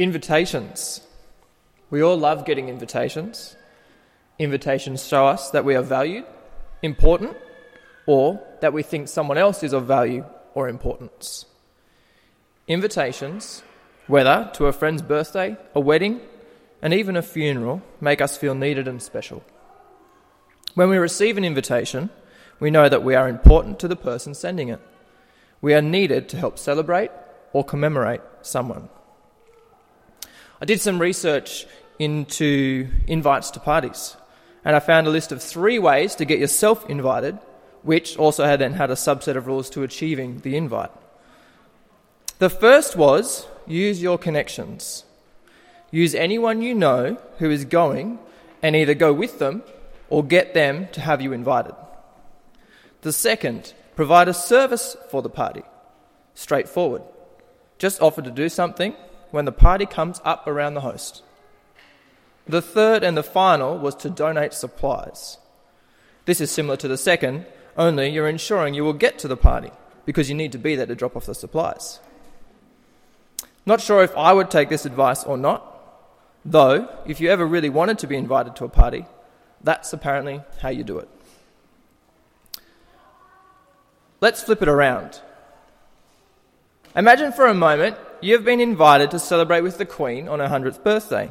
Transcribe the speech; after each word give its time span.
Invitations. 0.00 1.02
We 1.90 2.00
all 2.00 2.16
love 2.16 2.46
getting 2.46 2.70
invitations. 2.70 3.54
Invitations 4.38 5.06
show 5.06 5.26
us 5.26 5.50
that 5.50 5.66
we 5.66 5.74
are 5.74 5.82
valued, 5.82 6.24
important, 6.80 7.36
or 8.06 8.40
that 8.62 8.72
we 8.72 8.82
think 8.82 9.08
someone 9.08 9.36
else 9.36 9.62
is 9.62 9.74
of 9.74 9.84
value 9.84 10.24
or 10.54 10.70
importance. 10.70 11.44
Invitations, 12.66 13.62
whether 14.06 14.50
to 14.54 14.68
a 14.68 14.72
friend's 14.72 15.02
birthday, 15.02 15.58
a 15.74 15.80
wedding, 15.80 16.22
and 16.80 16.94
even 16.94 17.14
a 17.14 17.20
funeral, 17.20 17.82
make 18.00 18.22
us 18.22 18.38
feel 18.38 18.54
needed 18.54 18.88
and 18.88 19.02
special. 19.02 19.44
When 20.72 20.88
we 20.88 20.96
receive 20.96 21.36
an 21.36 21.44
invitation, 21.44 22.08
we 22.58 22.70
know 22.70 22.88
that 22.88 23.04
we 23.04 23.14
are 23.14 23.28
important 23.28 23.78
to 23.80 23.88
the 23.88 23.96
person 23.96 24.32
sending 24.32 24.70
it. 24.70 24.80
We 25.60 25.74
are 25.74 25.82
needed 25.82 26.26
to 26.30 26.38
help 26.38 26.58
celebrate 26.58 27.10
or 27.52 27.64
commemorate 27.64 28.22
someone. 28.40 28.88
I 30.60 30.66
did 30.66 30.80
some 30.82 31.00
research 31.00 31.66
into 31.98 32.88
invites 33.06 33.50
to 33.52 33.60
parties, 33.60 34.16
and 34.62 34.76
I 34.76 34.80
found 34.80 35.06
a 35.06 35.10
list 35.10 35.32
of 35.32 35.42
three 35.42 35.78
ways 35.78 36.14
to 36.16 36.26
get 36.26 36.38
yourself 36.38 36.88
invited, 36.88 37.38
which 37.82 38.18
also 38.18 38.44
had 38.44 38.60
then 38.60 38.74
had 38.74 38.90
a 38.90 38.94
subset 38.94 39.36
of 39.36 39.46
rules 39.46 39.70
to 39.70 39.82
achieving 39.82 40.40
the 40.40 40.56
invite. 40.56 40.90
The 42.40 42.50
first 42.50 42.94
was 42.94 43.46
use 43.66 44.02
your 44.02 44.18
connections. 44.18 45.04
Use 45.90 46.14
anyone 46.14 46.60
you 46.60 46.74
know 46.74 47.16
who 47.38 47.50
is 47.50 47.64
going 47.64 48.18
and 48.62 48.76
either 48.76 48.94
go 48.94 49.14
with 49.14 49.38
them 49.38 49.62
or 50.10 50.22
get 50.22 50.52
them 50.52 50.88
to 50.92 51.00
have 51.00 51.22
you 51.22 51.32
invited. 51.32 51.74
The 53.00 53.12
second, 53.12 53.72
provide 53.96 54.28
a 54.28 54.34
service 54.34 54.94
for 55.10 55.22
the 55.22 55.30
party. 55.30 55.62
Straightforward. 56.34 57.02
Just 57.78 58.02
offer 58.02 58.20
to 58.20 58.30
do 58.30 58.50
something 58.50 58.94
when 59.30 59.44
the 59.44 59.52
party 59.52 59.86
comes 59.86 60.20
up 60.24 60.46
around 60.46 60.74
the 60.74 60.80
host. 60.80 61.22
The 62.46 62.62
third 62.62 63.04
and 63.04 63.16
the 63.16 63.22
final 63.22 63.78
was 63.78 63.94
to 63.96 64.10
donate 64.10 64.52
supplies. 64.52 65.38
This 66.24 66.40
is 66.40 66.50
similar 66.50 66.76
to 66.78 66.88
the 66.88 66.98
second, 66.98 67.46
only 67.76 68.08
you're 68.08 68.28
ensuring 68.28 68.74
you 68.74 68.84
will 68.84 68.92
get 68.92 69.18
to 69.20 69.28
the 69.28 69.36
party 69.36 69.70
because 70.04 70.28
you 70.28 70.34
need 70.34 70.52
to 70.52 70.58
be 70.58 70.74
there 70.74 70.86
to 70.86 70.94
drop 70.94 71.16
off 71.16 71.26
the 71.26 71.34
supplies. 71.34 72.00
Not 73.64 73.80
sure 73.80 74.02
if 74.02 74.16
I 74.16 74.32
would 74.32 74.50
take 74.50 74.68
this 74.68 74.86
advice 74.86 75.22
or 75.24 75.36
not, 75.36 75.64
though, 76.44 76.88
if 77.06 77.20
you 77.20 77.30
ever 77.30 77.46
really 77.46 77.68
wanted 77.68 77.98
to 78.00 78.06
be 78.06 78.16
invited 78.16 78.56
to 78.56 78.64
a 78.64 78.68
party, 78.68 79.06
that's 79.62 79.92
apparently 79.92 80.42
how 80.60 80.70
you 80.70 80.82
do 80.82 80.98
it. 80.98 81.08
Let's 84.20 84.42
flip 84.42 84.62
it 84.62 84.68
around. 84.68 85.20
Imagine 86.96 87.32
for 87.32 87.46
a 87.46 87.54
moment 87.54 87.96
you've 88.20 88.44
been 88.44 88.60
invited 88.60 89.10
to 89.10 89.18
celebrate 89.18 89.62
with 89.62 89.78
the 89.78 89.86
Queen 89.86 90.28
on 90.28 90.40
her 90.40 90.48
100th 90.48 90.82
birthday. 90.82 91.30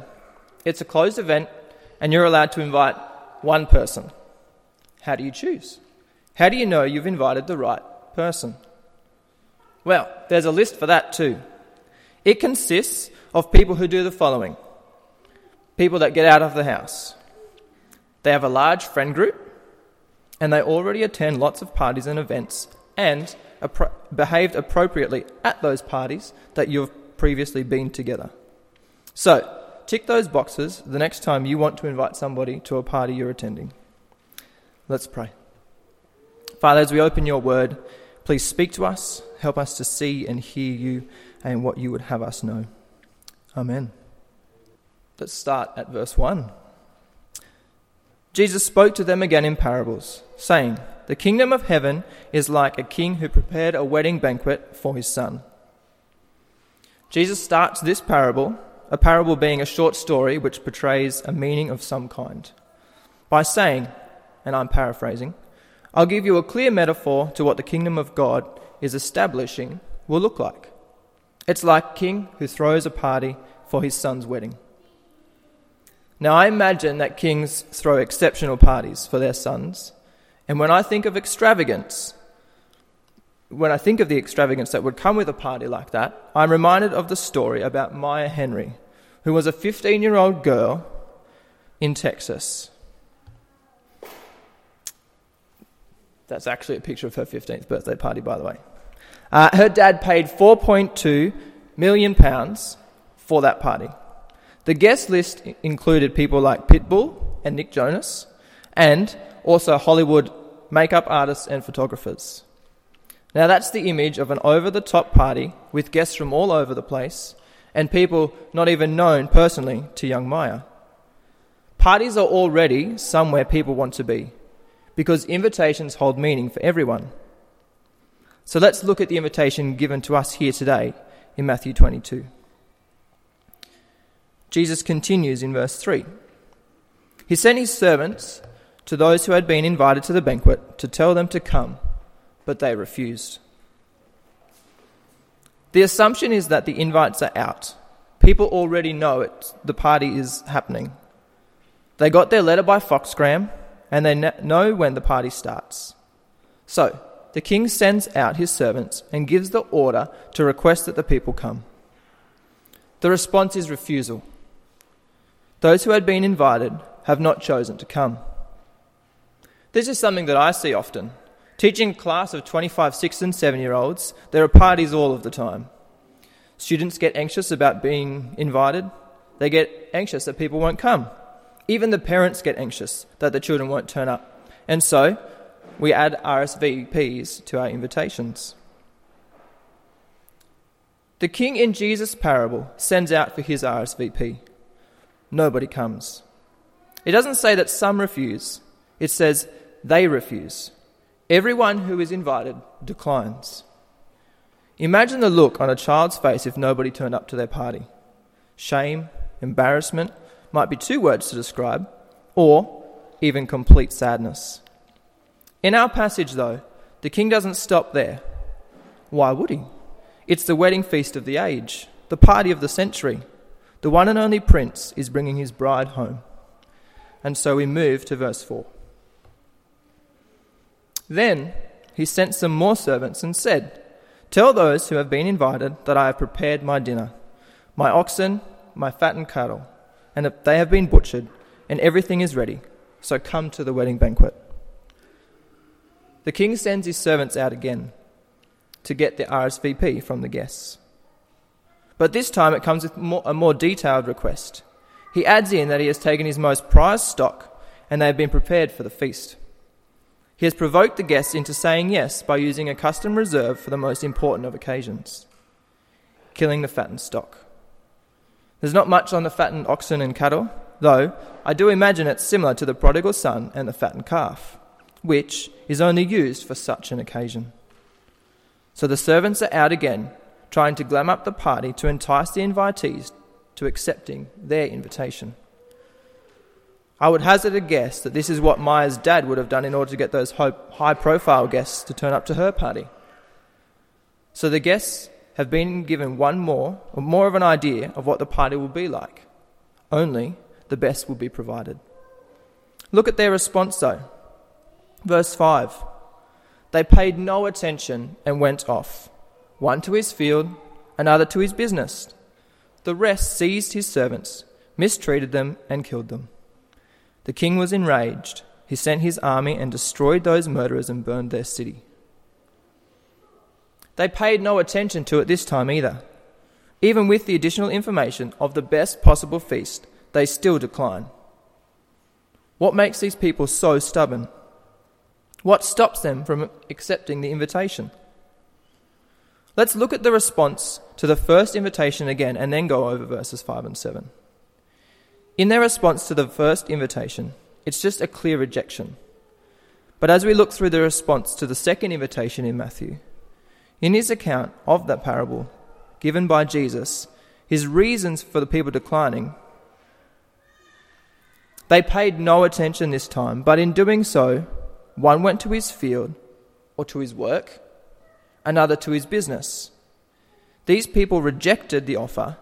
It's 0.64 0.80
a 0.80 0.84
closed 0.84 1.18
event, 1.18 1.48
and 2.00 2.12
you're 2.12 2.24
allowed 2.24 2.52
to 2.52 2.60
invite 2.60 2.96
one 3.42 3.66
person. 3.66 4.10
How 5.02 5.16
do 5.16 5.24
you 5.24 5.30
choose? 5.30 5.78
How 6.34 6.48
do 6.48 6.56
you 6.56 6.66
know 6.66 6.84
you've 6.84 7.06
invited 7.06 7.46
the 7.46 7.56
right 7.56 7.82
person? 8.14 8.56
Well, 9.84 10.08
there's 10.28 10.44
a 10.44 10.50
list 10.50 10.76
for 10.76 10.86
that 10.86 11.12
too. 11.12 11.40
It 12.24 12.40
consists 12.40 13.10
of 13.32 13.52
people 13.52 13.76
who 13.76 13.88
do 13.88 14.04
the 14.04 14.10
following 14.10 14.56
people 15.76 16.00
that 16.00 16.12
get 16.12 16.26
out 16.26 16.42
of 16.42 16.54
the 16.54 16.64
house. 16.64 17.14
They 18.22 18.32
have 18.32 18.44
a 18.44 18.50
large 18.50 18.84
friend 18.84 19.14
group, 19.14 19.34
and 20.38 20.52
they 20.52 20.60
already 20.60 21.02
attend 21.02 21.40
lots 21.40 21.62
of 21.62 21.74
parties 21.74 22.06
and 22.06 22.18
events 22.18 22.68
and 22.98 23.34
appro- 23.60 23.92
behaved 24.14 24.54
appropriately 24.54 25.24
at 25.44 25.60
those 25.62 25.82
parties 25.82 26.32
that 26.54 26.68
you've 26.68 26.90
previously 27.16 27.62
been 27.62 27.90
together. 27.90 28.30
So, 29.14 29.58
tick 29.86 30.06
those 30.06 30.28
boxes 30.28 30.82
the 30.86 30.98
next 30.98 31.22
time 31.22 31.46
you 31.46 31.58
want 31.58 31.78
to 31.78 31.86
invite 31.86 32.16
somebody 32.16 32.60
to 32.60 32.76
a 32.76 32.82
party 32.82 33.14
you're 33.14 33.30
attending. 33.30 33.72
Let's 34.88 35.06
pray. 35.06 35.30
Father, 36.60 36.80
as 36.80 36.92
we 36.92 37.00
open 37.00 37.26
your 37.26 37.40
word, 37.40 37.76
please 38.24 38.44
speak 38.44 38.72
to 38.72 38.84
us, 38.84 39.22
help 39.40 39.56
us 39.58 39.76
to 39.76 39.84
see 39.84 40.26
and 40.26 40.40
hear 40.40 40.72
you 40.72 41.08
and 41.42 41.64
what 41.64 41.78
you 41.78 41.90
would 41.90 42.02
have 42.02 42.22
us 42.22 42.42
know. 42.42 42.66
Amen. 43.56 43.92
Let's 45.18 45.32
start 45.32 45.70
at 45.76 45.90
verse 45.90 46.16
1. 46.16 46.50
Jesus 48.32 48.64
spoke 48.64 48.94
to 48.94 49.04
them 49.04 49.22
again 49.22 49.44
in 49.44 49.56
parables, 49.56 50.22
saying, 50.36 50.78
The 51.06 51.16
kingdom 51.16 51.52
of 51.52 51.66
heaven 51.66 52.04
is 52.32 52.48
like 52.48 52.78
a 52.78 52.84
king 52.84 53.16
who 53.16 53.28
prepared 53.28 53.74
a 53.74 53.84
wedding 53.84 54.18
banquet 54.20 54.76
for 54.76 54.94
his 54.94 55.08
son. 55.08 55.42
Jesus 57.08 57.42
starts 57.42 57.80
this 57.80 58.00
parable, 58.00 58.56
a 58.88 58.96
parable 58.96 59.34
being 59.34 59.60
a 59.60 59.66
short 59.66 59.96
story 59.96 60.38
which 60.38 60.62
portrays 60.62 61.22
a 61.22 61.32
meaning 61.32 61.70
of 61.70 61.82
some 61.82 62.08
kind, 62.08 62.50
by 63.28 63.42
saying, 63.42 63.88
and 64.44 64.54
I'm 64.54 64.68
paraphrasing, 64.68 65.34
I'll 65.92 66.06
give 66.06 66.24
you 66.24 66.36
a 66.36 66.44
clear 66.44 66.70
metaphor 66.70 67.32
to 67.34 67.44
what 67.44 67.56
the 67.56 67.64
kingdom 67.64 67.98
of 67.98 68.14
God 68.14 68.44
is 68.80 68.94
establishing 68.94 69.80
will 70.06 70.20
look 70.20 70.38
like. 70.38 70.72
It's 71.48 71.64
like 71.64 71.84
a 71.84 71.94
king 71.94 72.28
who 72.38 72.46
throws 72.46 72.86
a 72.86 72.90
party 72.90 73.36
for 73.66 73.82
his 73.82 73.94
son's 73.94 74.24
wedding. 74.24 74.56
Now, 76.22 76.34
I 76.34 76.46
imagine 76.48 76.98
that 76.98 77.16
kings 77.16 77.62
throw 77.62 77.96
exceptional 77.96 78.58
parties 78.58 79.06
for 79.06 79.18
their 79.18 79.32
sons. 79.32 79.92
And 80.46 80.60
when 80.60 80.70
I 80.70 80.82
think 80.82 81.06
of 81.06 81.16
extravagance, 81.16 82.12
when 83.48 83.72
I 83.72 83.78
think 83.78 84.00
of 84.00 84.10
the 84.10 84.18
extravagance 84.18 84.70
that 84.72 84.84
would 84.84 84.98
come 84.98 85.16
with 85.16 85.30
a 85.30 85.32
party 85.32 85.66
like 85.66 85.92
that, 85.92 86.30
I'm 86.36 86.52
reminded 86.52 86.92
of 86.92 87.08
the 87.08 87.16
story 87.16 87.62
about 87.62 87.94
Maya 87.94 88.28
Henry, 88.28 88.74
who 89.24 89.32
was 89.32 89.46
a 89.46 89.52
15 89.52 90.02
year 90.02 90.14
old 90.14 90.44
girl 90.44 90.86
in 91.80 91.94
Texas. 91.94 92.70
That's 96.28 96.46
actually 96.46 96.76
a 96.76 96.80
picture 96.82 97.06
of 97.06 97.14
her 97.14 97.24
15th 97.24 97.66
birthday 97.66 97.96
party, 97.96 98.20
by 98.20 98.36
the 98.36 98.44
way. 98.44 98.58
Uh, 99.32 99.56
her 99.56 99.68
dad 99.68 100.00
paid 100.00 100.26
4.2 100.26 101.32
million 101.76 102.14
pounds 102.14 102.76
for 103.16 103.40
that 103.40 103.60
party. 103.60 103.88
The 104.70 104.74
guest 104.74 105.10
list 105.10 105.42
included 105.64 106.14
people 106.14 106.40
like 106.40 106.68
Pitbull 106.68 107.20
and 107.42 107.56
Nick 107.56 107.72
Jonas, 107.72 108.28
and 108.74 109.16
also 109.42 109.76
Hollywood 109.76 110.30
makeup 110.70 111.06
artists 111.08 111.48
and 111.48 111.64
photographers. 111.64 112.44
Now, 113.34 113.48
that's 113.48 113.72
the 113.72 113.90
image 113.90 114.18
of 114.18 114.30
an 114.30 114.38
over 114.44 114.70
the 114.70 114.80
top 114.80 115.12
party 115.12 115.54
with 115.72 115.90
guests 115.90 116.14
from 116.14 116.32
all 116.32 116.52
over 116.52 116.72
the 116.72 116.84
place 116.84 117.34
and 117.74 117.90
people 117.90 118.32
not 118.52 118.68
even 118.68 118.94
known 118.94 119.26
personally 119.26 119.86
to 119.96 120.06
young 120.06 120.28
Maya. 120.28 120.60
Parties 121.78 122.16
are 122.16 122.28
already 122.28 122.96
somewhere 122.96 123.44
people 123.44 123.74
want 123.74 123.94
to 123.94 124.04
be 124.04 124.30
because 124.94 125.24
invitations 125.24 125.96
hold 125.96 126.16
meaning 126.16 126.48
for 126.48 126.62
everyone. 126.62 127.10
So 128.44 128.60
let's 128.60 128.84
look 128.84 129.00
at 129.00 129.08
the 129.08 129.16
invitation 129.16 129.74
given 129.74 130.00
to 130.02 130.14
us 130.14 130.34
here 130.34 130.52
today 130.52 130.94
in 131.36 131.44
Matthew 131.44 131.72
22. 131.72 132.24
Jesus 134.50 134.82
continues 134.82 135.42
in 135.42 135.52
verse 135.52 135.76
3. 135.76 136.04
He 137.26 137.36
sent 137.36 137.58
his 137.58 137.72
servants 137.72 138.42
to 138.86 138.96
those 138.96 139.26
who 139.26 139.32
had 139.32 139.46
been 139.46 139.64
invited 139.64 140.02
to 140.04 140.12
the 140.12 140.20
banquet 140.20 140.78
to 140.78 140.88
tell 140.88 141.14
them 141.14 141.28
to 141.28 141.38
come, 141.38 141.78
but 142.44 142.58
they 142.58 142.74
refused. 142.74 143.38
The 145.72 145.82
assumption 145.82 146.32
is 146.32 146.48
that 146.48 146.66
the 146.66 146.78
invites 146.80 147.22
are 147.22 147.30
out. 147.36 147.76
People 148.18 148.46
already 148.46 148.92
know 148.92 149.20
it, 149.20 149.54
the 149.64 149.74
party 149.74 150.18
is 150.18 150.42
happening. 150.42 150.92
They 151.98 152.10
got 152.10 152.30
their 152.30 152.42
letter 152.42 152.62
by 152.62 152.80
Foxgram, 152.80 153.50
and 153.90 154.04
they 154.04 154.14
know 154.14 154.74
when 154.74 154.94
the 154.94 155.00
party 155.00 155.30
starts. 155.30 155.94
So, 156.66 156.98
the 157.32 157.40
king 157.40 157.68
sends 157.68 158.14
out 158.16 158.36
his 158.36 158.50
servants 158.50 159.04
and 159.12 159.28
gives 159.28 159.50
the 159.50 159.60
order 159.60 160.08
to 160.34 160.44
request 160.44 160.86
that 160.86 160.96
the 160.96 161.04
people 161.04 161.32
come. 161.32 161.64
The 163.00 163.10
response 163.10 163.54
is 163.54 163.70
refusal. 163.70 164.22
Those 165.60 165.84
who 165.84 165.90
had 165.90 166.06
been 166.06 166.24
invited 166.24 166.72
have 167.04 167.20
not 167.20 167.42
chosen 167.42 167.76
to 167.78 167.86
come. 167.86 168.18
This 169.72 169.88
is 169.88 169.98
something 169.98 170.26
that 170.26 170.36
I 170.36 170.50
see 170.50 170.74
often. 170.74 171.12
Teaching 171.58 171.90
a 171.90 171.94
class 171.94 172.32
of 172.32 172.44
25, 172.44 172.94
6, 172.94 173.22
and 173.22 173.34
7 173.34 173.60
year 173.60 173.74
olds, 173.74 174.14
there 174.30 174.42
are 174.42 174.48
parties 174.48 174.94
all 174.94 175.12
of 175.12 175.22
the 175.22 175.30
time. 175.30 175.68
Students 176.56 176.98
get 176.98 177.16
anxious 177.16 177.50
about 177.50 177.82
being 177.82 178.34
invited, 178.38 178.90
they 179.38 179.50
get 179.50 179.90
anxious 179.92 180.24
that 180.24 180.38
people 180.38 180.58
won't 180.58 180.78
come. 180.78 181.08
Even 181.68 181.90
the 181.90 181.98
parents 181.98 182.42
get 182.42 182.58
anxious 182.58 183.06
that 183.18 183.32
the 183.32 183.40
children 183.40 183.68
won't 183.68 183.88
turn 183.88 184.08
up. 184.08 184.50
And 184.66 184.82
so, 184.82 185.18
we 185.78 185.92
add 185.92 186.20
RSVPs 186.24 187.44
to 187.46 187.58
our 187.58 187.68
invitations. 187.68 188.54
The 191.20 191.28
king 191.28 191.56
in 191.56 191.74
Jesus' 191.74 192.14
parable 192.14 192.70
sends 192.76 193.12
out 193.12 193.34
for 193.34 193.42
his 193.42 193.62
RSVP 193.62 194.40
nobody 195.30 195.66
comes. 195.66 196.22
It 197.04 197.12
doesn't 197.12 197.36
say 197.36 197.54
that 197.54 197.70
some 197.70 198.00
refuse, 198.00 198.60
it 198.98 199.10
says 199.10 199.48
they 199.82 200.06
refuse. 200.06 200.70
Everyone 201.28 201.78
who 201.78 202.00
is 202.00 202.12
invited 202.12 202.56
declines. 202.84 203.64
Imagine 204.78 205.20
the 205.20 205.30
look 205.30 205.60
on 205.60 205.70
a 205.70 205.76
child's 205.76 206.18
face 206.18 206.46
if 206.46 206.56
nobody 206.56 206.90
turned 206.90 207.14
up 207.14 207.28
to 207.28 207.36
their 207.36 207.46
party. 207.46 207.86
shame, 208.56 209.08
embarrassment 209.40 210.12
might 210.52 210.68
be 210.68 210.76
two 210.76 211.00
words 211.00 211.30
to 211.30 211.36
describe, 211.36 211.88
or 212.34 212.84
even 213.20 213.46
complete 213.46 213.92
sadness. 213.92 214.60
In 215.62 215.74
our 215.74 215.88
passage, 215.88 216.32
though, 216.32 216.62
the 217.02 217.10
king 217.10 217.28
doesn't 217.28 217.54
stop 217.54 217.92
there. 217.92 218.20
Why 219.10 219.32
would 219.32 219.50
he? 219.50 219.62
It's 220.26 220.44
the 220.44 220.56
wedding 220.56 220.82
feast 220.82 221.16
of 221.16 221.24
the 221.24 221.36
age, 221.36 221.88
the 222.08 222.16
party 222.16 222.50
of 222.50 222.60
the 222.60 222.68
century. 222.68 223.20
The 223.80 223.90
one 223.90 224.08
and 224.08 224.18
only 224.18 224.40
prince 224.40 224.92
is 224.96 225.08
bringing 225.08 225.36
his 225.36 225.52
bride 225.52 225.88
home. 225.88 226.20
And 227.24 227.36
so 227.36 227.56
we 227.56 227.66
move 227.66 228.04
to 228.06 228.16
verse 228.16 228.42
4. 228.42 228.64
Then 231.08 231.52
he 231.94 232.04
sent 232.04 232.34
some 232.34 232.52
more 232.52 232.76
servants 232.76 233.22
and 233.22 233.34
said, 233.34 233.82
Tell 234.30 234.52
those 234.52 234.88
who 234.88 234.96
have 234.96 235.10
been 235.10 235.26
invited 235.26 235.76
that 235.86 235.96
I 235.96 236.06
have 236.06 236.18
prepared 236.18 236.62
my 236.62 236.78
dinner, 236.78 237.12
my 237.74 237.90
oxen, 237.90 238.40
my 238.74 238.90
fattened 238.90 239.28
cattle, 239.28 239.66
and 240.14 240.24
that 240.24 240.44
they 240.44 240.58
have 240.58 240.70
been 240.70 240.86
butchered, 240.86 241.26
and 241.68 241.80
everything 241.80 242.20
is 242.20 242.36
ready. 242.36 242.60
So 243.00 243.18
come 243.18 243.50
to 243.50 243.64
the 243.64 243.72
wedding 243.72 243.98
banquet. 243.98 244.34
The 246.24 246.32
king 246.32 246.56
sends 246.56 246.86
his 246.86 246.96
servants 246.96 247.36
out 247.36 247.52
again 247.52 247.92
to 248.84 248.94
get 248.94 249.16
the 249.16 249.24
RSVP 249.24 250.02
from 250.04 250.20
the 250.20 250.28
guests. 250.28 250.78
But 252.00 252.14
this 252.14 252.30
time 252.30 252.54
it 252.54 252.62
comes 252.62 252.82
with 252.82 252.96
more, 252.96 253.20
a 253.26 253.34
more 253.34 253.52
detailed 253.52 254.06
request. 254.06 254.62
He 255.12 255.26
adds 255.26 255.52
in 255.52 255.68
that 255.68 255.80
he 255.80 255.86
has 255.86 255.98
taken 255.98 256.24
his 256.24 256.38
most 256.38 256.70
prized 256.70 257.04
stock 257.04 257.62
and 257.90 258.00
they 258.00 258.06
have 258.06 258.16
been 258.16 258.30
prepared 258.30 258.72
for 258.72 258.82
the 258.82 258.88
feast. 258.88 259.36
He 260.34 260.46
has 260.46 260.54
provoked 260.54 260.96
the 260.96 261.02
guests 261.02 261.34
into 261.34 261.52
saying 261.52 261.90
yes 261.90 262.22
by 262.22 262.38
using 262.38 262.70
a 262.70 262.74
custom 262.74 263.16
reserved 263.16 263.60
for 263.60 263.68
the 263.68 263.76
most 263.76 264.02
important 264.02 264.46
of 264.46 264.54
occasions 264.54 265.26
killing 266.32 266.62
the 266.62 266.68
fattened 266.68 267.02
stock. 267.02 267.44
There's 268.62 268.72
not 268.72 268.88
much 268.88 269.12
on 269.12 269.24
the 269.24 269.30
fattened 269.30 269.66
oxen 269.66 270.00
and 270.00 270.16
cattle, 270.16 270.48
though 270.80 271.12
I 271.44 271.52
do 271.52 271.68
imagine 271.68 272.06
it's 272.06 272.24
similar 272.24 272.54
to 272.54 272.64
the 272.64 272.72
prodigal 272.72 273.12
son 273.12 273.52
and 273.54 273.68
the 273.68 273.74
fattened 273.74 274.06
calf, 274.06 274.58
which 275.02 275.50
is 275.68 275.82
only 275.82 276.04
used 276.04 276.46
for 276.46 276.54
such 276.54 276.92
an 276.92 276.98
occasion. 276.98 277.52
So 278.72 278.86
the 278.86 278.96
servants 278.96 279.42
are 279.42 279.52
out 279.52 279.70
again, 279.70 280.12
trying 280.50 280.74
to 280.76 280.84
glam 280.84 281.08
up 281.08 281.24
the 281.24 281.32
party 281.32 281.72
to 281.74 281.88
entice 281.88 282.30
the 282.30 282.40
invitees 282.40 283.12
to 283.56 283.66
accepting 283.66 284.28
their 284.36 284.66
invitation. 284.66 285.34
I 287.00 287.08
would 287.08 287.22
hazard 287.22 287.54
a 287.54 287.60
guess 287.60 288.00
that 288.00 288.12
this 288.12 288.28
is 288.28 288.40
what 288.40 288.60
Maya's 288.60 288.98
dad 288.98 289.26
would 289.26 289.38
have 289.38 289.48
done 289.48 289.64
in 289.64 289.74
order 289.74 289.90
to 289.90 289.96
get 289.96 290.12
those 290.12 290.32
high 290.32 290.94
profile 290.94 291.46
guests 291.46 291.82
to 291.84 291.94
turn 291.94 292.12
up 292.12 292.26
to 292.26 292.34
her 292.34 292.52
party. 292.52 292.86
So 294.32 294.48
the 294.48 294.60
guests 294.60 295.10
have 295.34 295.50
been 295.50 295.84
given 295.84 296.16
one 296.16 296.38
more, 296.38 296.80
or 296.92 297.02
more 297.02 297.26
of 297.26 297.34
an 297.34 297.42
idea 297.42 297.92
of 297.94 298.06
what 298.06 298.18
the 298.18 298.26
party 298.26 298.56
will 298.56 298.68
be 298.68 298.88
like. 298.88 299.26
Only 299.92 300.36
the 300.68 300.76
best 300.76 301.08
will 301.08 301.16
be 301.16 301.28
provided. 301.28 301.78
Look 302.92 303.08
at 303.08 303.16
their 303.16 303.30
response 303.30 303.76
though. 303.78 304.00
Verse 305.04 305.34
5 305.34 305.84
They 306.70 306.82
paid 306.82 307.18
no 307.18 307.44
attention 307.44 308.16
and 308.24 308.40
went 308.40 308.68
off, 308.68 309.09
one 309.60 309.80
to 309.82 309.92
his 309.92 310.10
field, 310.10 310.48
another 310.98 311.24
to 311.26 311.38
his 311.38 311.52
business. 311.52 312.12
The 312.82 312.96
rest 312.96 313.36
seized 313.36 313.74
his 313.74 313.86
servants, 313.86 314.44
mistreated 314.76 315.30
them, 315.30 315.58
and 315.68 315.84
killed 315.84 316.08
them. 316.08 316.28
The 317.24 317.32
king 317.32 317.56
was 317.56 317.72
enraged. 317.72 318.42
He 318.66 318.74
sent 318.74 319.02
his 319.02 319.18
army 319.18 319.56
and 319.56 319.70
destroyed 319.70 320.24
those 320.24 320.48
murderers 320.48 320.90
and 320.90 321.04
burned 321.04 321.30
their 321.30 321.44
city. 321.44 321.82
They 323.96 324.08
paid 324.08 324.40
no 324.40 324.58
attention 324.58 325.04
to 325.04 325.20
it 325.20 325.28
this 325.28 325.44
time 325.44 325.70
either. 325.70 326.02
Even 326.80 327.06
with 327.06 327.26
the 327.26 327.34
additional 327.34 327.68
information 327.68 328.32
of 328.40 328.54
the 328.54 328.62
best 328.62 329.02
possible 329.02 329.40
feast, 329.40 329.86
they 330.12 330.24
still 330.24 330.58
decline. 330.58 331.06
What 332.56 332.74
makes 332.74 333.00
these 333.00 333.14
people 333.14 333.46
so 333.46 333.78
stubborn? 333.78 334.28
What 335.42 335.64
stops 335.64 336.00
them 336.00 336.24
from 336.24 336.48
accepting 336.70 337.20
the 337.20 337.30
invitation? 337.30 337.90
Let's 339.56 339.74
look 339.74 339.92
at 339.92 340.02
the 340.02 340.12
response 340.12 340.80
to 340.96 341.06
the 341.06 341.16
first 341.16 341.56
invitation 341.56 342.08
again 342.08 342.36
and 342.36 342.52
then 342.52 342.66
go 342.66 342.88
over 342.88 343.04
verses 343.04 343.42
5 343.42 343.64
and 343.64 343.76
7. 343.76 344.10
In 345.36 345.48
their 345.48 345.60
response 345.60 346.06
to 346.08 346.14
the 346.14 346.28
first 346.28 346.70
invitation, 346.70 347.32
it's 347.66 347.82
just 347.82 348.00
a 348.00 348.06
clear 348.06 348.38
rejection. 348.38 348.96
But 349.98 350.10
as 350.10 350.24
we 350.24 350.34
look 350.34 350.52
through 350.52 350.70
the 350.70 350.80
response 350.80 351.34
to 351.36 351.46
the 351.46 351.54
second 351.54 351.92
invitation 351.92 352.44
in 352.44 352.56
Matthew, 352.56 352.98
in 353.80 353.94
his 353.94 354.10
account 354.10 354.52
of 354.66 354.86
that 354.86 355.04
parable 355.04 355.50
given 356.00 356.26
by 356.26 356.44
Jesus, 356.44 357.06
his 357.46 357.66
reasons 357.66 358.22
for 358.22 358.40
the 358.40 358.46
people 358.46 358.70
declining, 358.70 359.34
they 361.68 361.82
paid 361.82 362.18
no 362.18 362.44
attention 362.44 362.90
this 362.90 363.06
time, 363.06 363.42
but 363.42 363.58
in 363.58 363.72
doing 363.72 364.02
so, 364.04 364.46
one 364.96 365.22
went 365.22 365.40
to 365.40 365.50
his 365.50 365.70
field 365.70 366.14
or 366.76 366.84
to 366.86 366.98
his 366.98 367.14
work, 367.14 367.60
another 368.44 368.76
to 368.76 368.90
his 368.90 369.06
business. 369.06 369.70
These 370.66 370.86
people 370.86 371.22
rejected 371.22 371.86
the 371.86 371.96
offer 371.96 372.36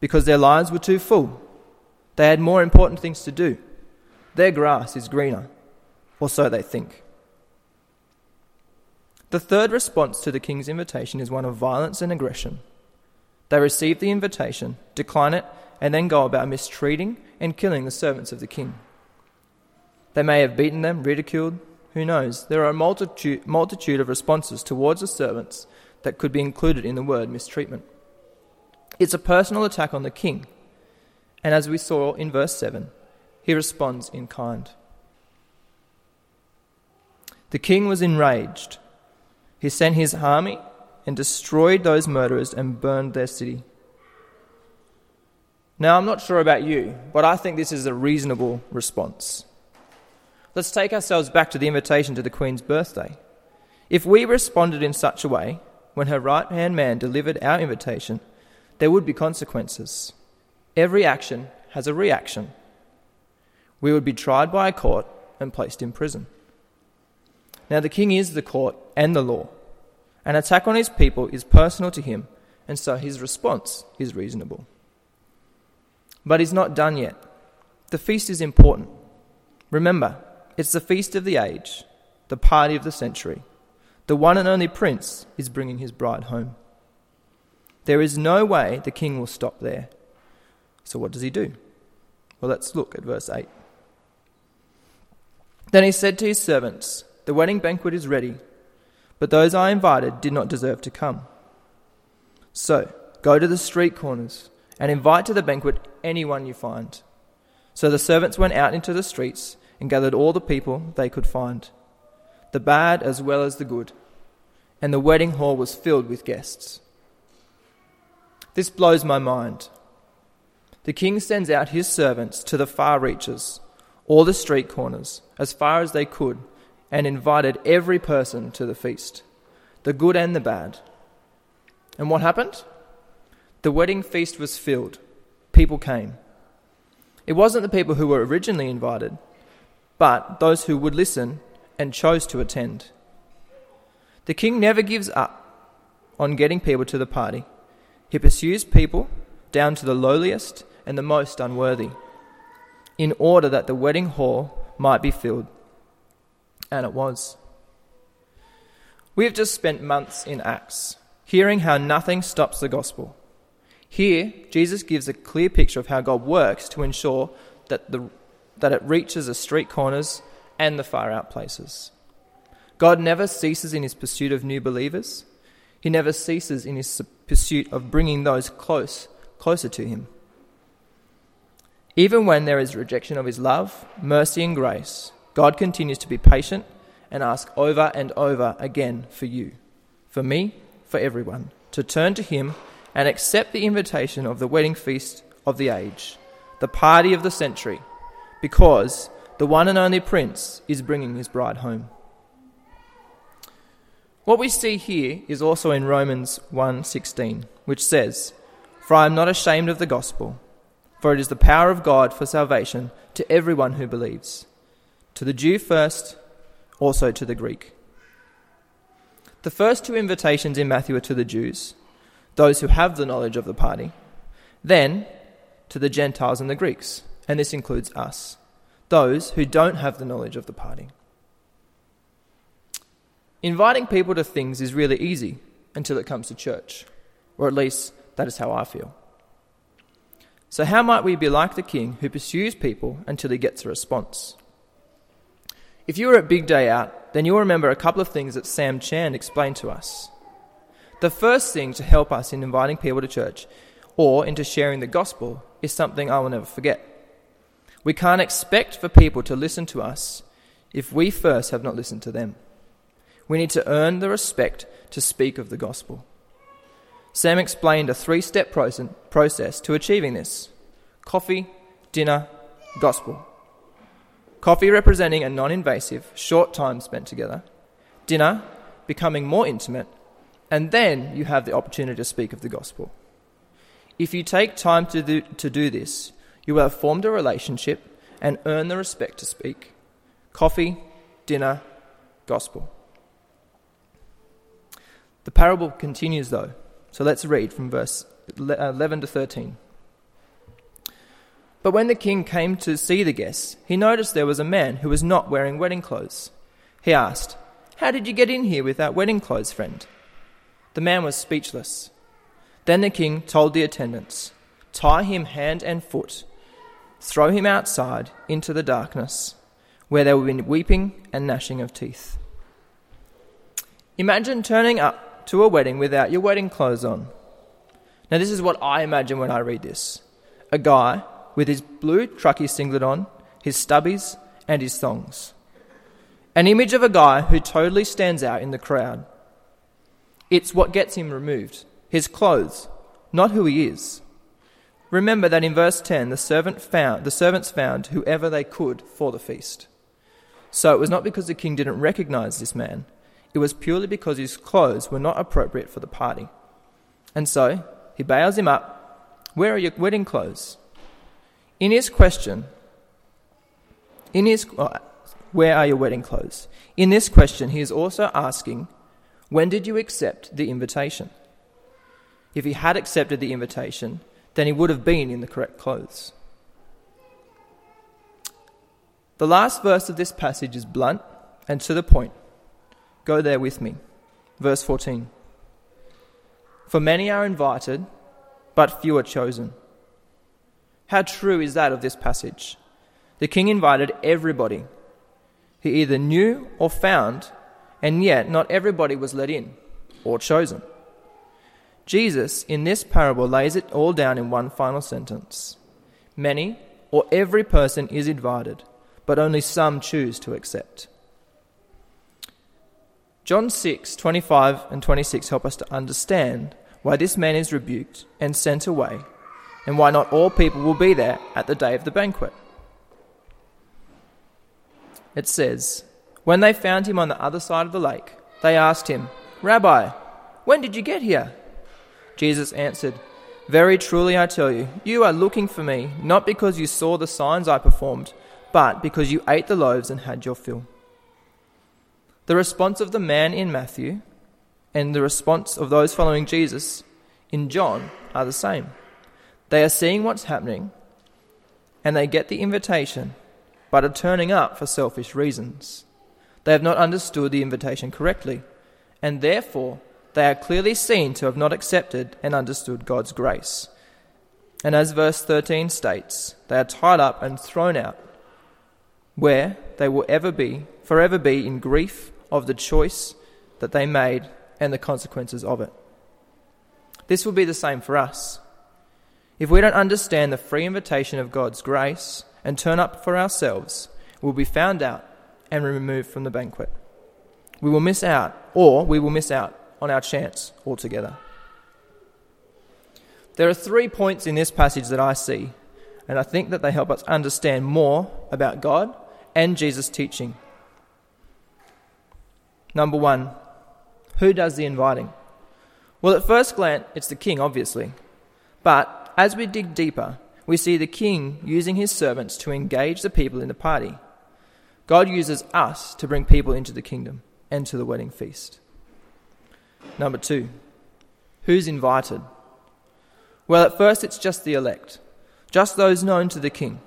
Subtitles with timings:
[0.00, 1.40] because their lives were too full
[2.20, 3.56] they had more important things to do.
[4.34, 5.48] Their grass is greener,
[6.18, 7.02] or so they think.
[9.30, 12.58] The third response to the king's invitation is one of violence and aggression.
[13.48, 15.46] They receive the invitation, decline it,
[15.80, 18.74] and then go about mistreating and killing the servants of the king.
[20.12, 21.58] They may have beaten them, ridiculed,
[21.94, 22.46] who knows?
[22.46, 25.66] There are a multitude, multitude of responses towards the servants
[26.02, 27.84] that could be included in the word mistreatment.
[28.98, 30.46] It's a personal attack on the king
[31.42, 32.90] and as we saw in verse 7,
[33.42, 34.70] he responds in kind.
[37.50, 38.78] The king was enraged.
[39.58, 40.58] He sent his army
[41.06, 43.64] and destroyed those murderers and burned their city.
[45.78, 49.46] Now, I'm not sure about you, but I think this is a reasonable response.
[50.54, 53.16] Let's take ourselves back to the invitation to the Queen's birthday.
[53.88, 55.60] If we responded in such a way,
[55.94, 58.20] when her right hand man delivered our invitation,
[58.78, 60.12] there would be consequences.
[60.76, 62.50] Every action has a reaction.
[63.80, 65.06] We would be tried by a court
[65.38, 66.26] and placed in prison.
[67.68, 69.48] Now, the king is the court and the law.
[70.24, 72.26] An attack on his people is personal to him,
[72.66, 74.66] and so his response is reasonable.
[76.26, 77.14] But he's not done yet.
[77.90, 78.88] The feast is important.
[79.70, 80.16] Remember,
[80.56, 81.84] it's the feast of the age,
[82.28, 83.42] the party of the century.
[84.06, 86.56] The one and only prince is bringing his bride home.
[87.84, 89.88] There is no way the king will stop there.
[90.84, 91.52] So, what does he do?
[92.40, 93.48] Well, let's look at verse 8.
[95.70, 98.36] Then he said to his servants, The wedding banquet is ready,
[99.18, 101.22] but those I invited did not deserve to come.
[102.52, 102.92] So,
[103.22, 107.00] go to the street corners and invite to the banquet anyone you find.
[107.74, 111.26] So the servants went out into the streets and gathered all the people they could
[111.26, 111.70] find,
[112.52, 113.92] the bad as well as the good,
[114.82, 116.80] and the wedding hall was filled with guests.
[118.54, 119.68] This blows my mind
[120.84, 123.60] the king sends out his servants to the far reaches,
[124.06, 126.38] all the street corners, as far as they could,
[126.90, 129.22] and invited every person to the feast,
[129.82, 130.78] the good and the bad.
[131.98, 132.64] And what happened?
[133.62, 134.98] The wedding feast was filled.
[135.52, 136.14] people came.
[137.26, 139.18] It wasn't the people who were originally invited,
[140.00, 141.40] but those who would listen
[141.78, 142.90] and chose to attend.
[144.24, 145.76] The king never gives up
[146.18, 147.44] on getting people to the party.
[148.08, 149.10] He pursues people
[149.52, 151.90] down to the lowliest and the most unworthy,
[152.96, 155.46] in order that the wedding hall might be filled.
[156.70, 157.36] And it was.
[159.14, 163.14] We have just spent months in Acts, hearing how nothing stops the gospel.
[163.86, 167.28] Here, Jesus gives a clear picture of how God works to ensure
[167.68, 168.08] that, the,
[168.60, 170.22] that it reaches the street corners
[170.58, 171.90] and the far out places.
[172.78, 175.24] God never ceases in his pursuit of new believers.
[175.80, 180.06] He never ceases in his pursuit of bringing those close, closer to him.
[181.96, 186.18] Even when there is rejection of his love, mercy, and grace, God continues to be
[186.18, 186.64] patient
[187.10, 189.52] and ask over and over again for you,
[190.08, 190.54] for me,
[190.86, 192.54] for everyone, to turn to him
[192.94, 196.16] and accept the invitation of the wedding feast of the age,
[196.60, 197.80] the party of the century,
[198.40, 201.88] because the one and only Prince is bringing his bride home.
[204.24, 208.32] What we see here is also in Romans 1:16, which says,
[208.80, 210.38] "For I am not ashamed of the gospel,
[211.00, 214.46] for it is the power of God for salvation to everyone who believes,
[215.14, 216.16] to the Jew first,
[216.78, 217.74] also to the Greek."
[219.42, 221.74] The first two invitations in Matthew are to the Jews,
[222.36, 223.92] those who have the knowledge of the party,
[224.62, 225.06] then
[225.70, 228.38] to the Gentiles and the Greeks, and this includes us,
[228.88, 230.88] those who don't have the knowledge of the party.
[233.40, 235.38] Inviting people to things is really easy
[235.76, 236.86] until it comes to church,
[237.38, 238.92] or at least that is how I feel.
[240.48, 243.68] So, how might we be like the king who pursues people until he gets a
[243.68, 244.34] response?
[245.86, 248.44] If you were at Big Day Out, then you'll remember a couple of things that
[248.44, 250.08] Sam Chan explained to us.
[251.00, 253.46] The first thing to help us in inviting people to church
[253.96, 256.88] or into sharing the gospel is something I will never forget.
[257.82, 260.22] We can't expect for people to listen to us
[260.72, 262.34] if we first have not listened to them.
[263.28, 266.04] We need to earn the respect to speak of the gospel.
[267.12, 270.48] Sam explained a three step process to achieving this
[271.04, 271.46] coffee,
[271.92, 272.28] dinner,
[272.80, 273.26] gospel.
[274.40, 277.42] Coffee representing a non invasive, short time spent together.
[278.06, 278.42] Dinner
[278.86, 279.86] becoming more intimate
[280.50, 282.92] and then you have the opportunity to speak of the gospel.
[283.98, 286.12] If you take time to do, to do this,
[286.46, 287.86] you will have formed a relationship
[288.20, 289.72] and earn the respect to speak.
[290.32, 290.78] Coffee,
[291.26, 291.62] dinner,
[292.26, 292.70] gospel.
[295.24, 296.52] The parable continues though,
[296.90, 298.04] so let's read from verse
[298.38, 299.56] uh, 11 to 13.
[301.62, 304.76] But when the king came to see the guests, he noticed there was a man
[304.76, 306.30] who was not wearing wedding clothes.
[306.82, 307.36] He asked,
[307.76, 309.86] How did you get in here without wedding clothes, friend?
[310.74, 311.90] The man was speechless.
[312.64, 314.32] Then the king told the attendants,
[314.72, 316.24] Tie him hand and foot,
[317.00, 319.34] throw him outside into the darkness,
[319.88, 322.18] where there will be weeping and gnashing of teeth.
[323.98, 327.08] Imagine turning up to a wedding without your wedding clothes on.
[328.10, 330.02] Now, this is what I imagine when I read this
[330.52, 331.02] a guy
[331.36, 333.06] with his blue trucky singlet on,
[333.42, 334.16] his stubbies,
[334.48, 335.32] and his thongs.
[336.34, 339.06] An image of a guy who totally stands out in the crowd.
[340.30, 342.68] It's what gets him removed his clothes,
[343.12, 344.00] not who he is.
[344.90, 349.12] Remember that in verse 10, the, servant found, the servants found whoever they could for
[349.12, 349.68] the feast.
[350.50, 352.84] So it was not because the king didn't recognize this man,
[353.32, 356.28] it was purely because his clothes were not appropriate for the party.
[357.14, 357.64] And so
[357.96, 360.56] he bails him up Where are your wedding clothes?
[361.60, 362.46] In his question,
[364.12, 364.78] in his, uh,
[365.30, 366.48] where are your wedding clothes?
[366.76, 368.66] In this question, he is also asking
[369.28, 371.10] when did you accept the invitation?
[372.34, 374.00] If he had accepted the invitation,
[374.34, 376.12] then he would have been in the correct clothes.
[379.18, 381.02] The last verse of this passage is blunt
[381.46, 382.12] and to the point.
[383.04, 383.74] Go there with me.
[384.38, 385.10] Verse 14.
[386.66, 387.84] For many are invited,
[388.54, 389.52] but few are chosen.
[390.86, 392.56] How true is that of this passage?
[393.18, 394.64] The king invited everybody.
[395.60, 397.30] He either knew or found
[397.82, 399.54] and yet not everybody was let in
[400.04, 400.62] or chosen.
[401.90, 405.56] Jesus, in this parable, lays it all down in one final sentence
[406.16, 406.56] Many
[406.92, 408.62] or every person is invited,
[409.06, 410.86] but only some choose to accept.
[413.24, 418.36] John 6, 25 and 26 help us to understand why this man is rebuked and
[418.36, 419.00] sent away,
[419.66, 422.32] and why not all people will be there at the day of the banquet.
[425.16, 425.82] It says,
[426.22, 429.08] when they found him on the other side of the lake, they asked him,
[429.42, 429.88] Rabbi,
[430.44, 431.34] when did you get here?
[432.20, 432.92] Jesus answered,
[433.48, 437.06] Very truly I tell you, you are looking for me, not because you saw the
[437.06, 438.12] signs I performed,
[438.52, 440.66] but because you ate the loaves and had your fill.
[442.26, 444.02] The response of the man in Matthew
[444.74, 446.84] and the response of those following Jesus
[447.32, 448.66] in John are the same.
[449.48, 450.72] They are seeing what's happening
[451.82, 453.14] and they get the invitation,
[453.70, 455.86] but are turning up for selfish reasons.
[456.44, 458.42] They have not understood the invitation correctly,
[459.00, 459.80] and therefore
[460.14, 463.68] they are clearly seen to have not accepted and understood God's grace.
[464.64, 467.98] And as verse 13 states, they are tied up and thrown out,
[469.14, 473.14] where they will ever be, forever be in grief of the choice
[473.60, 475.72] that they made and the consequences of it.
[477.06, 478.40] This will be the same for us.
[479.38, 483.88] If we don't understand the free invitation of God's grace and turn up for ourselves,
[484.20, 485.06] we'll be found out
[485.50, 486.70] and removed from the banquet.
[487.60, 491.16] We will miss out, or we will miss out on our chance altogether.
[493.36, 495.50] There are three points in this passage that I see,
[496.06, 498.94] and I think that they help us understand more about God
[499.34, 500.34] and Jesus' teaching.
[502.74, 503.30] Number one,
[504.18, 505.12] who does the inviting?
[506.02, 507.92] Well, at first glance, it's the king, obviously.
[508.62, 513.10] But as we dig deeper, we see the king using his servants to engage the
[513.10, 513.98] people in the party.
[514.86, 518.60] God uses us to bring people into the kingdom and to the wedding feast.
[519.98, 520.48] Number two,
[521.42, 522.22] who's invited?
[523.46, 524.98] Well, at first it's just the elect,
[525.50, 526.80] just those known to the king.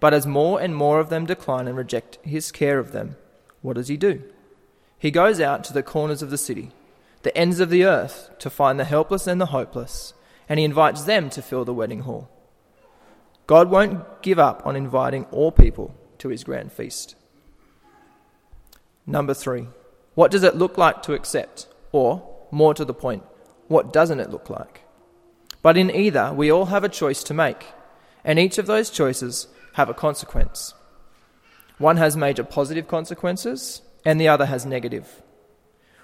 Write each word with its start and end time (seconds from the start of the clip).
But 0.00 0.14
as 0.14 0.26
more 0.26 0.60
and 0.60 0.74
more 0.74 1.00
of 1.00 1.10
them 1.10 1.26
decline 1.26 1.68
and 1.68 1.76
reject 1.76 2.18
his 2.22 2.52
care 2.52 2.78
of 2.78 2.92
them, 2.92 3.16
what 3.62 3.74
does 3.74 3.88
he 3.88 3.96
do? 3.96 4.22
He 4.98 5.10
goes 5.10 5.40
out 5.40 5.64
to 5.64 5.72
the 5.72 5.82
corners 5.82 6.22
of 6.22 6.30
the 6.30 6.38
city, 6.38 6.70
the 7.22 7.36
ends 7.36 7.60
of 7.60 7.70
the 7.70 7.84
earth, 7.84 8.30
to 8.38 8.50
find 8.50 8.78
the 8.78 8.84
helpless 8.84 9.26
and 9.26 9.40
the 9.40 9.46
hopeless, 9.46 10.14
and 10.48 10.58
he 10.58 10.64
invites 10.64 11.02
them 11.02 11.30
to 11.30 11.42
fill 11.42 11.64
the 11.64 11.74
wedding 11.74 12.00
hall. 12.00 12.28
God 13.46 13.70
won't 13.70 14.22
give 14.22 14.38
up 14.38 14.66
on 14.66 14.76
inviting 14.76 15.24
all 15.26 15.50
people 15.52 15.94
to 16.18 16.28
his 16.28 16.44
grand 16.44 16.72
feast. 16.72 17.14
Number 19.06 19.34
three, 19.34 19.68
what 20.14 20.30
does 20.30 20.42
it 20.42 20.56
look 20.56 20.76
like 20.76 21.02
to 21.04 21.14
accept? 21.14 21.66
Or, 21.92 22.28
more 22.50 22.74
to 22.74 22.84
the 22.84 22.94
point, 22.94 23.22
what 23.68 23.92
doesn't 23.92 24.20
it 24.20 24.30
look 24.30 24.50
like? 24.50 24.82
But 25.62 25.76
in 25.76 25.90
either, 25.90 26.32
we 26.32 26.50
all 26.50 26.66
have 26.66 26.84
a 26.84 26.88
choice 26.88 27.22
to 27.24 27.34
make, 27.34 27.66
and 28.24 28.38
each 28.38 28.58
of 28.58 28.66
those 28.66 28.90
choices 28.90 29.48
have 29.74 29.88
a 29.88 29.94
consequence. 29.94 30.74
One 31.78 31.96
has 31.96 32.16
major 32.16 32.44
positive 32.44 32.88
consequences, 32.88 33.82
and 34.04 34.20
the 34.20 34.28
other 34.28 34.46
has 34.46 34.66
negative. 34.66 35.22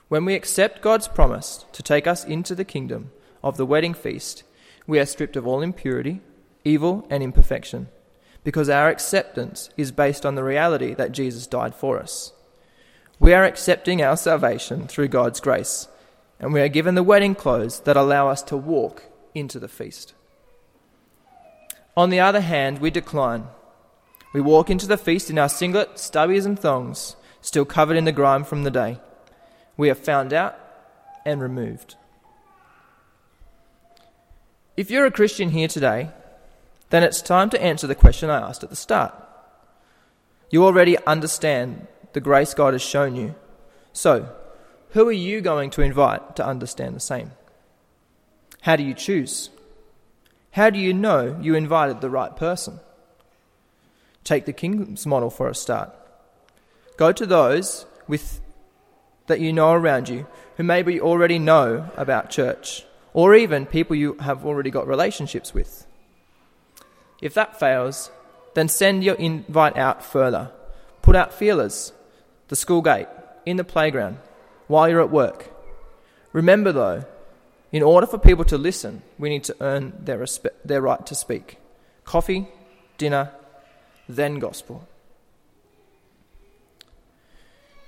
When 0.09 0.25
we 0.25 0.35
accept 0.35 0.83
God's 0.83 1.09
promise 1.09 1.65
to 1.73 1.83
take 1.83 2.07
us 2.07 2.25
into 2.25 2.55
the 2.55 2.65
kingdom 2.65 3.11
of 3.43 3.57
the 3.57 3.67
wedding 3.67 3.95
feast, 3.95 4.43
we 4.87 4.99
are 4.99 5.07
stripped 5.07 5.37
of 5.37 5.47
all 5.47 5.63
impurity, 5.63 6.21
evil, 6.65 7.07
and 7.11 7.23
imperfection, 7.23 7.89
because 8.43 8.69
our 8.69 8.89
acceptance 8.89 9.71
is 9.77 9.91
based 9.93 10.27
on 10.27 10.35
the 10.35 10.45
reality 10.45 10.95
that 10.95 11.13
Jesus 11.13 11.47
died 11.47 11.75
for 11.75 11.99
us. 11.99 12.33
We 13.21 13.33
are 13.33 13.45
accepting 13.45 14.03
our 14.03 14.17
salvation 14.17 14.89
through 14.89 15.09
God's 15.09 15.41
grace, 15.41 15.89
and 16.41 16.53
we 16.53 16.61
are 16.61 16.69
given 16.69 16.95
the 16.95 17.03
wedding 17.03 17.35
clothes 17.35 17.81
that 17.81 17.97
allow 17.97 18.29
us 18.29 18.43
to 18.45 18.57
walk 18.57 19.05
into 19.35 19.59
the 19.59 19.69
feast. 19.69 20.15
On 21.97 22.11
the 22.11 22.21
other 22.21 22.41
hand, 22.41 22.81
we 22.81 22.91
decline. 22.91 23.47
We 24.33 24.41
walk 24.41 24.69
into 24.69 24.89
the 24.89 24.97
feast 24.97 25.31
in 25.31 25.39
our 25.39 25.49
singlet, 25.49 25.95
stubbies, 25.95 26.45
and 26.45 26.59
thongs, 26.59 27.15
still 27.41 27.65
covered 27.65 27.97
in 27.97 28.05
the 28.05 28.13
grime 28.13 28.43
from 28.43 28.65
the 28.65 28.71
day. 28.71 28.99
We 29.77 29.91
are 29.91 29.95
found 29.95 30.33
out 30.33 30.59
and 31.25 31.41
removed. 31.41 31.95
If 34.77 34.91
you're 34.91 35.07
a 35.07 35.11
Christian 35.13 35.51
here 35.51 35.69
today, 35.69 36.11
then 36.91 37.05
it's 37.05 37.23
time 37.23 37.49
to 37.51 37.63
answer 37.63 37.87
the 37.87 37.95
question 37.95 38.29
I 38.29 38.41
asked 38.41 38.65
at 38.65 38.71
the 38.71 38.77
start. 38.77 39.15
You 40.51 40.65
already 40.65 40.99
understand 41.07 41.87
the 42.15 42.21
grace 42.21 42.55
God 42.55 42.73
has 42.73 42.83
shown 42.83 43.15
you. 43.17 43.35
So, 43.93 44.29
who 44.91 45.07
are 45.09 45.13
you 45.13 45.41
going 45.41 45.71
to 45.71 45.83
invite 45.83 46.37
to 46.37 46.47
understand 46.47 46.97
the 46.97 47.01
same? 47.01 47.33
How 48.63 48.77
do 48.77 48.83
you 48.83 48.95
choose? 48.95 49.51
How 50.53 50.71
do 50.71 50.79
you 50.79 50.95
know 50.95 51.37
you 51.43 51.55
invited 51.55 52.01
the 52.01 52.09
right 52.09 52.35
person? 52.35 52.81
Take 54.23 54.47
the 54.47 54.53
kingdom's 54.53 55.05
model 55.05 55.29
for 55.29 55.49
a 55.49 55.55
start. 55.55 55.93
Go 56.97 57.13
to 57.13 57.27
those 57.27 57.85
with 58.07 58.41
that 59.27 59.41
you 59.41 59.53
know 59.53 59.73
around 59.73 60.09
you 60.09 60.27
who 60.57 60.63
maybe 60.63 61.01
already 61.01 61.39
know 61.39 61.91
about 61.97 62.31
church, 62.31 62.87
or 63.13 63.35
even 63.35 63.67
people 63.67 63.97
you 63.97 64.15
have 64.21 64.47
already 64.47 64.71
got 64.71 64.87
relationships 64.87 65.53
with. 65.53 65.87
If 67.21 67.35
that 67.35 67.59
fails, 67.59 68.13
then 68.55 68.69
send 68.69 69.03
your 69.03 69.17
invite 69.17 69.77
out 69.77 70.05
further. 70.05 70.53
Put 71.03 71.17
out 71.17 71.35
feelers 71.35 71.93
the 72.55 72.61
school 72.61 72.83
gate, 72.83 73.09
in 73.45 73.57
the 73.57 73.65
playground, 73.65 74.17
while 74.69 74.89
you're 74.89 75.01
at 75.01 75.11
work. 75.11 75.51
Remember, 76.33 76.71
though, 76.71 77.05
in 77.73 77.83
order 77.83 78.07
for 78.07 78.17
people 78.17 78.45
to 78.45 78.57
listen, 78.57 79.03
we 79.19 79.29
need 79.29 79.43
to 79.43 79.57
earn 79.61 79.93
their, 79.99 80.21
respe- 80.21 80.55
their 80.65 80.81
right 80.81 81.05
to 81.05 81.17
speak. 81.17 81.59
Coffee, 82.05 82.47
dinner, 82.97 83.33
then 84.09 84.39
gospel. 84.39 84.87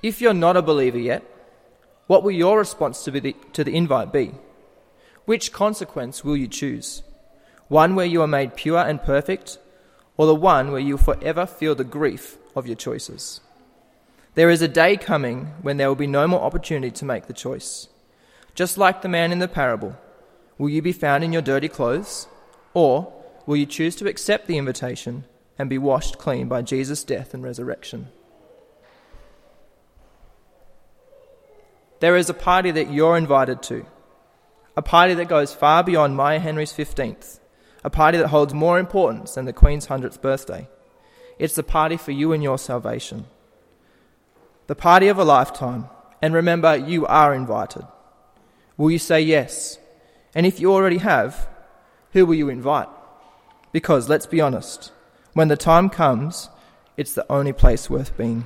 If 0.02 0.20
you're 0.20 0.34
not 0.34 0.56
a 0.56 0.62
believer 0.62 0.98
yet, 0.98 1.22
what 2.08 2.24
will 2.24 2.32
your 2.32 2.58
response 2.58 3.04
to 3.04 3.12
the, 3.12 3.36
to 3.52 3.62
the 3.62 3.76
invite 3.76 4.12
be? 4.12 4.34
Which 5.26 5.52
consequence 5.52 6.24
will 6.24 6.36
you 6.36 6.48
choose? 6.48 7.04
One 7.68 7.94
where 7.94 8.04
you 8.04 8.20
are 8.20 8.26
made 8.26 8.56
pure 8.56 8.80
and 8.80 9.00
perfect, 9.00 9.58
or 10.16 10.26
the 10.26 10.34
one 10.34 10.72
where 10.72 10.80
you 10.80 10.96
forever 10.96 11.46
feel 11.46 11.76
the 11.76 11.84
grief 11.84 12.36
of 12.56 12.66
your 12.66 12.74
choices? 12.74 13.40
There 14.36 14.50
is 14.50 14.60
a 14.60 14.68
day 14.68 14.98
coming 14.98 15.46
when 15.62 15.78
there 15.78 15.88
will 15.88 15.94
be 15.96 16.06
no 16.06 16.28
more 16.28 16.42
opportunity 16.42 16.90
to 16.90 17.06
make 17.06 17.26
the 17.26 17.32
choice. 17.32 17.88
Just 18.54 18.76
like 18.76 19.00
the 19.00 19.08
man 19.08 19.32
in 19.32 19.38
the 19.38 19.48
parable, 19.48 19.96
will 20.58 20.68
you 20.68 20.82
be 20.82 20.92
found 20.92 21.24
in 21.24 21.32
your 21.32 21.40
dirty 21.40 21.68
clothes? 21.68 22.28
Or 22.74 23.14
will 23.46 23.56
you 23.56 23.64
choose 23.64 23.96
to 23.96 24.06
accept 24.06 24.46
the 24.46 24.58
invitation 24.58 25.24
and 25.58 25.70
be 25.70 25.78
washed 25.78 26.18
clean 26.18 26.48
by 26.48 26.60
Jesus' 26.60 27.02
death 27.02 27.32
and 27.32 27.42
resurrection? 27.42 28.08
There 32.00 32.18
is 32.18 32.28
a 32.28 32.34
party 32.34 32.70
that 32.72 32.92
you're 32.92 33.16
invited 33.16 33.62
to, 33.64 33.86
a 34.76 34.82
party 34.82 35.14
that 35.14 35.28
goes 35.28 35.54
far 35.54 35.82
beyond 35.82 36.14
Maya 36.14 36.40
Henry's 36.40 36.74
15th, 36.74 37.40
a 37.82 37.88
party 37.88 38.18
that 38.18 38.28
holds 38.28 38.52
more 38.52 38.78
importance 38.78 39.32
than 39.32 39.46
the 39.46 39.54
Queen's 39.54 39.86
100th 39.86 40.20
birthday. 40.20 40.68
It's 41.38 41.54
the 41.54 41.62
party 41.62 41.96
for 41.96 42.10
you 42.10 42.34
and 42.34 42.42
your 42.42 42.58
salvation 42.58 43.28
the 44.66 44.74
party 44.74 45.08
of 45.08 45.18
a 45.18 45.24
lifetime, 45.24 45.88
and 46.20 46.34
remember, 46.34 46.76
you 46.76 47.06
are 47.06 47.34
invited. 47.34 47.84
Will 48.76 48.90
you 48.90 48.98
say 48.98 49.20
yes? 49.20 49.78
And 50.34 50.44
if 50.46 50.60
you 50.60 50.72
already 50.72 50.98
have, 50.98 51.48
who 52.12 52.26
will 52.26 52.34
you 52.34 52.48
invite? 52.48 52.88
Because 53.72 54.08
let's 54.08 54.26
be 54.26 54.40
honest, 54.40 54.92
when 55.34 55.48
the 55.48 55.56
time 55.56 55.88
comes, 55.88 56.48
it's 56.96 57.14
the 57.14 57.30
only 57.30 57.52
place 57.52 57.90
worth 57.90 58.16
being. 58.16 58.44